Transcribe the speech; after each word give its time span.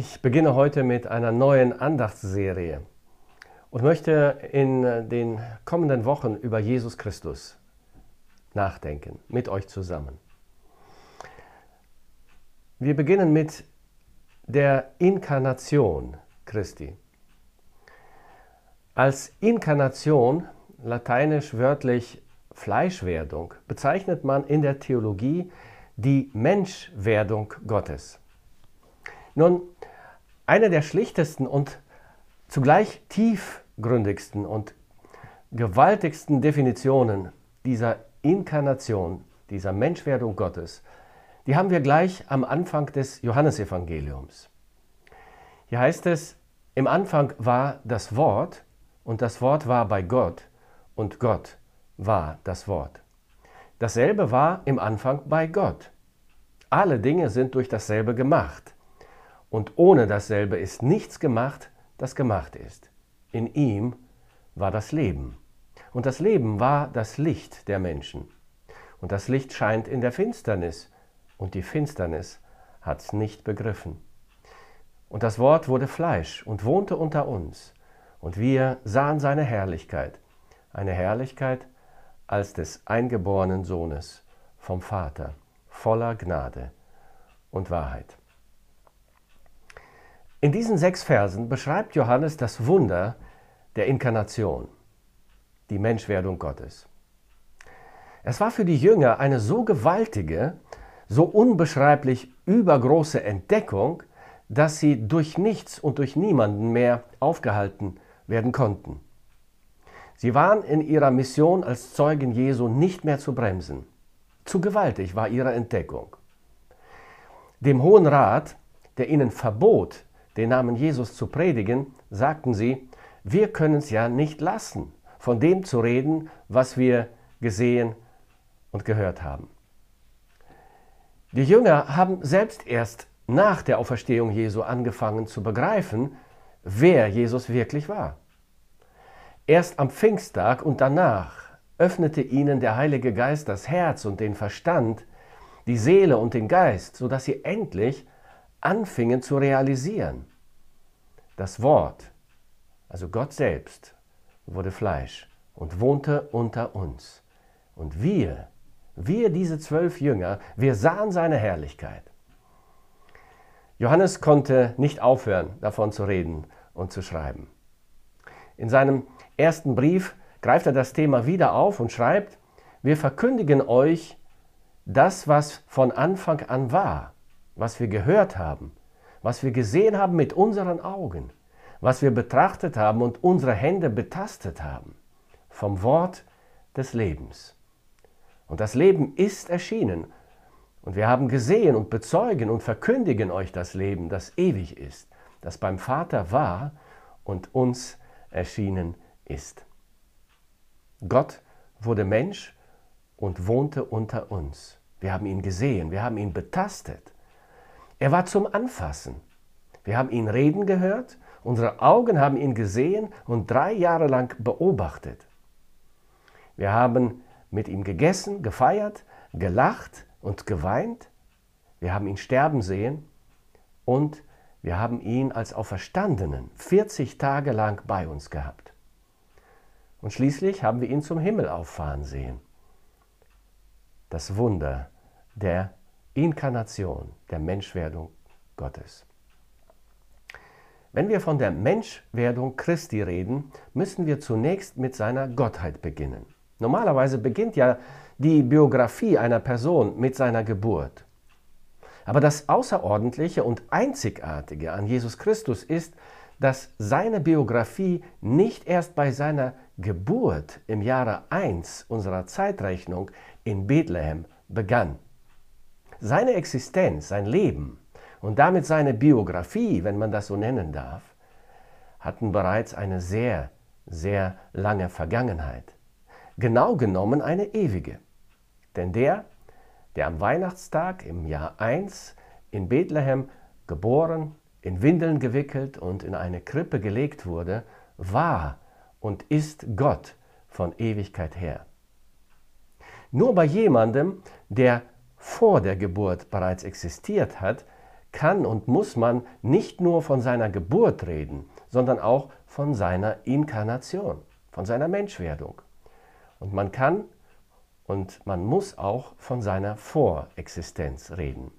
Ich 0.00 0.22
beginne 0.22 0.54
heute 0.54 0.84
mit 0.84 1.08
einer 1.08 1.32
neuen 1.32 1.72
Andachtsserie 1.72 2.82
und 3.70 3.82
möchte 3.82 4.38
in 4.52 5.08
den 5.08 5.40
kommenden 5.64 6.04
Wochen 6.04 6.36
über 6.36 6.60
Jesus 6.60 6.98
Christus 6.98 7.58
nachdenken, 8.54 9.18
mit 9.26 9.48
euch 9.48 9.66
zusammen. 9.66 10.16
Wir 12.78 12.94
beginnen 12.94 13.32
mit 13.32 13.64
der 14.46 14.92
Inkarnation 14.98 16.16
Christi. 16.44 16.96
Als 18.94 19.34
Inkarnation, 19.40 20.46
lateinisch 20.80 21.54
wörtlich 21.54 22.22
Fleischwerdung, 22.52 23.52
bezeichnet 23.66 24.22
man 24.22 24.46
in 24.46 24.62
der 24.62 24.78
Theologie 24.78 25.50
die 25.96 26.30
Menschwerdung 26.34 27.52
Gottes. 27.66 28.20
Nun, 29.38 29.62
eine 30.46 30.68
der 30.68 30.82
schlichtesten 30.82 31.46
und 31.46 31.78
zugleich 32.48 33.00
tiefgründigsten 33.08 34.44
und 34.44 34.74
gewaltigsten 35.52 36.42
Definitionen 36.42 37.30
dieser 37.64 38.00
Inkarnation, 38.22 39.22
dieser 39.48 39.72
Menschwerdung 39.72 40.34
Gottes, 40.34 40.82
die 41.46 41.54
haben 41.54 41.70
wir 41.70 41.78
gleich 41.78 42.24
am 42.26 42.42
Anfang 42.42 42.86
des 42.86 43.22
Johannesevangeliums. 43.22 44.50
Hier 45.66 45.78
heißt 45.78 46.06
es, 46.06 46.34
im 46.74 46.88
Anfang 46.88 47.32
war 47.38 47.78
das 47.84 48.16
Wort 48.16 48.64
und 49.04 49.22
das 49.22 49.40
Wort 49.40 49.68
war 49.68 49.86
bei 49.86 50.02
Gott 50.02 50.48
und 50.96 51.20
Gott 51.20 51.58
war 51.96 52.38
das 52.42 52.66
Wort. 52.66 53.02
Dasselbe 53.78 54.32
war 54.32 54.62
im 54.64 54.80
Anfang 54.80 55.20
bei 55.26 55.46
Gott. 55.46 55.92
Alle 56.70 56.98
Dinge 56.98 57.30
sind 57.30 57.54
durch 57.54 57.68
dasselbe 57.68 58.16
gemacht 58.16 58.74
und 59.50 59.72
ohne 59.76 60.06
dasselbe 60.06 60.56
ist 60.58 60.82
nichts 60.82 61.20
gemacht, 61.20 61.70
das 61.96 62.14
gemacht 62.14 62.56
ist. 62.56 62.90
In 63.32 63.46
ihm 63.54 63.96
war 64.54 64.70
das 64.70 64.92
Leben. 64.92 65.38
Und 65.92 66.06
das 66.06 66.20
Leben 66.20 66.60
war 66.60 66.88
das 66.88 67.18
Licht 67.18 67.68
der 67.68 67.78
Menschen. 67.78 68.30
Und 69.00 69.12
das 69.12 69.28
Licht 69.28 69.52
scheint 69.52 69.88
in 69.88 70.00
der 70.00 70.12
Finsternis. 70.12 70.90
Und 71.36 71.54
die 71.54 71.62
Finsternis 71.62 72.40
hat's 72.82 73.12
nicht 73.12 73.44
begriffen. 73.44 74.02
Und 75.08 75.22
das 75.22 75.38
Wort 75.38 75.68
wurde 75.68 75.86
Fleisch 75.86 76.46
und 76.46 76.64
wohnte 76.64 76.96
unter 76.96 77.26
uns. 77.28 77.72
Und 78.20 78.36
wir 78.36 78.78
sahen 78.84 79.20
seine 79.20 79.44
Herrlichkeit. 79.44 80.18
Eine 80.72 80.92
Herrlichkeit 80.92 81.66
als 82.26 82.52
des 82.52 82.82
eingeborenen 82.86 83.64
Sohnes 83.64 84.22
vom 84.58 84.82
Vater, 84.82 85.34
voller 85.68 86.14
Gnade 86.14 86.72
und 87.50 87.70
Wahrheit. 87.70 88.17
In 90.40 90.52
diesen 90.52 90.78
sechs 90.78 91.02
Versen 91.02 91.48
beschreibt 91.48 91.96
Johannes 91.96 92.36
das 92.36 92.64
Wunder 92.64 93.16
der 93.74 93.86
Inkarnation, 93.86 94.68
die 95.68 95.80
Menschwerdung 95.80 96.38
Gottes. 96.38 96.86
Es 98.22 98.40
war 98.40 98.52
für 98.52 98.64
die 98.64 98.76
Jünger 98.76 99.18
eine 99.18 99.40
so 99.40 99.64
gewaltige, 99.64 100.56
so 101.08 101.24
unbeschreiblich 101.24 102.32
übergroße 102.46 103.20
Entdeckung, 103.20 104.04
dass 104.48 104.78
sie 104.78 105.08
durch 105.08 105.38
nichts 105.38 105.80
und 105.80 105.98
durch 105.98 106.14
niemanden 106.14 106.70
mehr 106.70 107.02
aufgehalten 107.18 107.98
werden 108.28 108.52
konnten. 108.52 109.00
Sie 110.14 110.34
waren 110.34 110.62
in 110.62 110.80
ihrer 110.80 111.10
Mission 111.10 111.64
als 111.64 111.94
Zeugen 111.94 112.30
Jesu 112.30 112.68
nicht 112.68 113.04
mehr 113.04 113.18
zu 113.18 113.34
bremsen. 113.34 113.86
Zu 114.44 114.60
gewaltig 114.60 115.16
war 115.16 115.28
ihre 115.28 115.52
Entdeckung. 115.52 116.14
Dem 117.58 117.82
Hohen 117.82 118.06
Rat, 118.06 118.56
der 118.98 119.08
ihnen 119.08 119.32
verbot, 119.32 120.04
den 120.38 120.50
Namen 120.50 120.76
Jesus 120.76 121.16
zu 121.16 121.26
predigen, 121.26 121.94
sagten 122.10 122.54
sie, 122.54 122.88
wir 123.24 123.52
können 123.52 123.74
es 123.74 123.90
ja 123.90 124.08
nicht 124.08 124.40
lassen, 124.40 124.92
von 125.18 125.40
dem 125.40 125.64
zu 125.64 125.80
reden, 125.80 126.30
was 126.46 126.78
wir 126.78 127.08
gesehen 127.40 127.96
und 128.70 128.84
gehört 128.84 129.24
haben. 129.24 129.50
Die 131.32 131.42
Jünger 131.42 131.96
haben 131.96 132.24
selbst 132.24 132.68
erst 132.68 133.08
nach 133.26 133.62
der 133.62 133.80
Auferstehung 133.80 134.30
Jesu 134.30 134.62
angefangen 134.62 135.26
zu 135.26 135.42
begreifen, 135.42 136.16
wer 136.62 137.08
Jesus 137.08 137.48
wirklich 137.48 137.88
war. 137.88 138.16
Erst 139.48 139.80
am 139.80 139.90
Pfingsttag 139.90 140.62
und 140.64 140.80
danach 140.80 141.34
öffnete 141.78 142.22
ihnen 142.22 142.60
der 142.60 142.76
Heilige 142.76 143.12
Geist 143.12 143.48
das 143.48 143.68
Herz 143.68 144.04
und 144.04 144.20
den 144.20 144.36
Verstand, 144.36 145.04
die 145.66 145.76
Seele 145.76 146.16
und 146.16 146.32
den 146.32 146.46
Geist, 146.46 146.96
sodass 146.96 147.24
sie 147.24 147.44
endlich 147.44 148.06
anfingen 148.60 149.22
zu 149.22 149.38
realisieren. 149.38 150.26
Das 151.36 151.62
Wort, 151.62 152.10
also 152.88 153.08
Gott 153.08 153.32
selbst, 153.32 153.94
wurde 154.46 154.70
Fleisch 154.70 155.28
und 155.54 155.80
wohnte 155.80 156.28
unter 156.32 156.74
uns. 156.74 157.22
Und 157.74 158.02
wir, 158.02 158.48
wir 158.96 159.30
diese 159.30 159.58
zwölf 159.58 160.00
Jünger, 160.00 160.40
wir 160.56 160.74
sahen 160.74 161.12
seine 161.12 161.36
Herrlichkeit. 161.36 162.02
Johannes 163.78 164.20
konnte 164.20 164.74
nicht 164.76 165.00
aufhören, 165.00 165.50
davon 165.60 165.92
zu 165.92 166.04
reden 166.04 166.46
und 166.74 166.92
zu 166.92 167.02
schreiben. 167.02 167.48
In 168.56 168.68
seinem 168.68 169.06
ersten 169.36 169.76
Brief 169.76 170.16
greift 170.42 170.66
er 170.66 170.72
das 170.72 170.92
Thema 170.92 171.26
wieder 171.26 171.52
auf 171.52 171.78
und 171.78 171.92
schreibt, 171.92 172.38
wir 172.82 172.96
verkündigen 172.96 173.62
euch 173.62 174.18
das, 174.84 175.28
was 175.28 175.62
von 175.68 175.92
Anfang 175.92 176.42
an 176.42 176.72
war, 176.72 177.14
was 177.58 177.80
wir 177.80 177.88
gehört 177.88 178.38
haben, 178.38 178.72
was 179.20 179.42
wir 179.42 179.50
gesehen 179.50 179.98
haben 179.98 180.16
mit 180.16 180.32
unseren 180.32 180.80
Augen, 180.80 181.30
was 181.80 182.02
wir 182.02 182.12
betrachtet 182.12 182.76
haben 182.76 183.02
und 183.02 183.22
unsere 183.22 183.52
Hände 183.52 183.90
betastet 183.90 184.62
haben, 184.62 184.94
vom 185.50 185.82
Wort 185.82 186.24
des 186.76 186.94
Lebens. 186.94 187.56
Und 188.46 188.60
das 188.60 188.74
Leben 188.74 189.14
ist 189.16 189.50
erschienen, 189.50 190.06
und 190.82 190.96
wir 190.96 191.08
haben 191.08 191.28
gesehen 191.28 191.76
und 191.76 191.90
bezeugen 191.90 192.48
und 192.48 192.62
verkündigen 192.62 193.30
euch 193.30 193.52
das 193.52 193.74
Leben, 193.74 194.08
das 194.08 194.38
ewig 194.38 194.78
ist, 194.78 195.08
das 195.42 195.58
beim 195.58 195.78
Vater 195.78 196.30
war 196.32 196.72
und 197.24 197.54
uns 197.54 197.98
erschienen 198.30 198.94
ist. 199.26 199.66
Gott 201.06 201.42
wurde 201.80 202.04
Mensch 202.04 202.56
und 203.16 203.46
wohnte 203.46 203.84
unter 203.84 204.32
uns. 204.32 204.78
Wir 205.00 205.12
haben 205.12 205.26
ihn 205.26 205.42
gesehen, 205.42 205.90
wir 205.90 206.02
haben 206.02 206.16
ihn 206.16 206.32
betastet. 206.32 207.12
Er 207.98 208.12
war 208.12 208.26
zum 208.26 208.46
Anfassen. 208.52 209.20
Wir 209.84 209.96
haben 209.96 210.10
ihn 210.10 210.28
reden 210.28 210.66
gehört, 210.66 211.18
unsere 211.42 211.80
Augen 211.80 212.20
haben 212.20 212.36
ihn 212.36 212.54
gesehen 212.54 213.12
und 213.26 213.50
drei 213.50 213.72
Jahre 213.72 214.06
lang 214.06 214.34
beobachtet. 214.38 215.26
Wir 216.56 216.72
haben 216.72 217.22
mit 217.50 217.68
ihm 217.68 217.84
gegessen, 217.84 218.42
gefeiert, 218.42 219.04
gelacht 219.32 220.06
und 220.20 220.46
geweint. 220.46 221.08
Wir 221.80 221.94
haben 221.94 222.06
ihn 222.06 222.16
sterben 222.16 222.62
sehen 222.62 223.08
und 223.84 224.22
wir 224.62 224.78
haben 224.78 225.00
ihn 225.00 225.32
als 225.32 225.54
Auferstandenen 225.54 226.50
40 226.56 227.18
Tage 227.18 227.52
lang 227.52 227.80
bei 227.86 228.08
uns 228.08 228.30
gehabt. 228.30 228.72
Und 230.00 230.12
schließlich 230.12 230.62
haben 230.62 230.80
wir 230.80 230.88
ihn 230.88 231.02
zum 231.02 231.18
Himmel 231.18 231.48
auffahren 231.48 232.04
sehen. 232.04 232.40
Das 234.10 234.36
Wunder 234.36 234.90
der 235.34 235.72
Inkarnation, 236.24 237.12
der 237.30 237.38
Menschwerdung 237.38 238.10
Gottes. 238.56 239.06
Wenn 240.92 241.08
wir 241.08 241.20
von 241.20 241.38
der 241.38 241.52
Menschwerdung 241.52 242.56
Christi 242.56 243.02
reden, 243.02 243.52
müssen 243.72 244.04
wir 244.04 244.18
zunächst 244.18 244.76
mit 244.76 244.96
seiner 244.96 245.28
Gottheit 245.28 245.80
beginnen. 245.80 246.26
Normalerweise 246.58 247.18
beginnt 247.18 247.54
ja 247.54 247.78
die 248.16 248.42
Biografie 248.42 249.16
einer 249.16 249.38
Person 249.38 250.00
mit 250.00 250.16
seiner 250.16 250.42
Geburt. 250.42 251.04
Aber 252.04 252.18
das 252.18 252.48
Außerordentliche 252.48 253.44
und 253.44 253.62
Einzigartige 253.70 254.72
an 254.72 254.88
Jesus 254.88 255.18
Christus 255.18 255.62
ist, 255.62 255.94
dass 256.40 256.70
seine 256.78 257.20
Biografie 257.20 258.02
nicht 258.20 258.66
erst 258.66 258.96
bei 258.96 259.12
seiner 259.12 259.52
Geburt 259.76 260.58
im 260.66 260.82
Jahre 260.82 261.22
1 261.30 261.84
unserer 261.88 262.26
Zeitrechnung 262.26 263.08
in 263.44 263.68
Bethlehem 263.68 264.24
begann. 264.48 264.98
Seine 266.00 266.34
Existenz, 266.34 267.08
sein 267.08 267.26
Leben 267.26 267.78
und 268.20 268.38
damit 268.38 268.64
seine 268.64 268.94
Biografie, 268.94 269.82
wenn 269.82 269.98
man 269.98 270.12
das 270.12 270.28
so 270.28 270.36
nennen 270.36 270.72
darf, 270.72 271.02
hatten 271.98 272.30
bereits 272.30 272.72
eine 272.72 273.00
sehr, 273.00 273.50
sehr 273.86 274.36
lange 274.52 274.88
Vergangenheit. 274.88 275.72
Genau 276.36 276.76
genommen 276.76 277.20
eine 277.20 277.46
ewige. 277.54 277.98
Denn 278.76 278.92
der, 278.92 279.24
der 279.96 280.06
am 280.06 280.20
Weihnachtstag 280.20 281.04
im 281.04 281.24
Jahr 281.24 281.54
1 281.58 282.14
in 282.52 282.68
Bethlehem 282.68 283.28
geboren, 283.66 284.36
in 284.62 284.82
Windeln 284.82 285.18
gewickelt 285.18 285.78
und 285.78 286.04
in 286.04 286.14
eine 286.14 286.40
Krippe 286.40 286.78
gelegt 286.78 287.26
wurde, 287.26 287.64
war 287.96 288.58
und 289.00 289.24
ist 289.24 289.66
Gott 289.74 290.14
von 290.48 290.74
Ewigkeit 290.78 291.36
her. 291.36 291.66
Nur 293.10 293.34
bei 293.34 293.44
jemandem, 293.44 294.22
der 294.48 294.82
vor 295.18 295.60
der 295.60 295.76
Geburt 295.76 296.30
bereits 296.30 296.64
existiert 296.64 297.40
hat, 297.40 297.64
kann 298.12 298.46
und 298.46 298.68
muss 298.68 298.96
man 298.96 299.26
nicht 299.42 299.80
nur 299.80 300.02
von 300.02 300.20
seiner 300.20 300.48
Geburt 300.48 301.06
reden, 301.06 301.44
sondern 301.68 301.98
auch 301.98 302.30
von 302.46 302.74
seiner 302.74 303.18
Inkarnation, 303.24 304.22
von 304.50 304.64
seiner 304.64 304.88
Menschwerdung. 304.88 305.60
Und 306.38 306.52
man 306.54 306.72
kann 306.72 307.04
und 307.84 308.24
man 308.26 308.44
muss 308.44 308.78
auch 308.78 309.14
von 309.16 309.42
seiner 309.42 309.76
Vorexistenz 309.76 311.12
reden. 311.12 311.50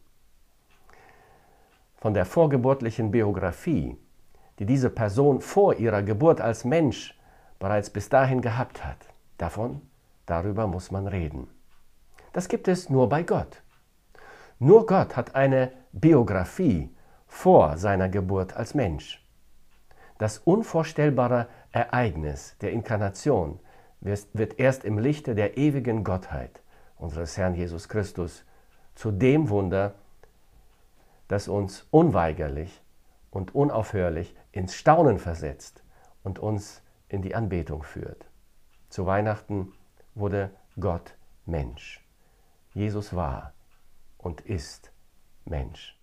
Von 1.98 2.14
der 2.14 2.26
vorgeburtlichen 2.26 3.12
Biografie, 3.12 3.98
die 4.58 4.66
diese 4.66 4.90
Person 4.90 5.42
vor 5.42 5.76
ihrer 5.76 6.02
Geburt 6.02 6.40
als 6.40 6.64
Mensch 6.66 7.20
bereits 7.60 7.90
bis 7.90 8.10
dahin 8.10 8.42
gehabt 8.42 8.86
hat. 8.86 8.98
Davon, 9.38 9.82
darüber 10.26 10.68
muss 10.68 10.92
man 10.92 11.08
reden. 11.08 11.48
Das 12.34 12.48
gibt 12.48 12.68
es 12.68 12.90
nur 12.90 13.10
bei 13.10 13.24
Gott. 13.24 13.62
Nur 14.60 14.86
Gott 14.86 15.16
hat 15.16 15.36
eine 15.36 15.72
Biografie 15.92 16.90
vor 17.28 17.78
seiner 17.78 18.10
Geburt 18.10 18.56
als 18.56 18.74
Mensch. 18.74 19.26
Das 20.18 20.40
unvorstellbare 20.40 21.48
Ereignis 21.72 22.58
der 22.60 22.72
Inkarnation 22.72 23.60
wird 24.02 24.60
erst 24.60 24.84
im 24.84 24.98
Lichte 24.98 25.36
der 25.36 25.58
ewigen 25.58 26.04
Gottheit 26.04 26.62
unseres 26.98 27.38
Herrn 27.38 27.56
Jesus 27.56 27.88
Christus 27.88 28.44
zu 28.96 29.12
dem 29.12 29.50
Wunder, 29.50 29.96
das 31.30 31.48
uns 31.48 31.88
unweigerlich 31.92 32.82
und 33.32 33.56
unaufhörlich 33.56 34.36
ins 34.52 34.76
Staunen 34.76 35.20
versetzt 35.20 35.84
und 36.24 36.40
uns 36.40 36.82
in 37.08 37.22
die 37.22 37.36
Anbetung 37.36 37.84
führt. 37.84 38.26
Zu 38.90 39.06
Weihnachten 39.06 39.72
wurde 40.16 40.52
Gott 40.80 41.16
Mensch. 41.46 42.04
Jesus 42.80 43.14
war 43.14 43.56
und 44.18 44.40
ist 44.40 44.94
Mensch. 45.44 45.99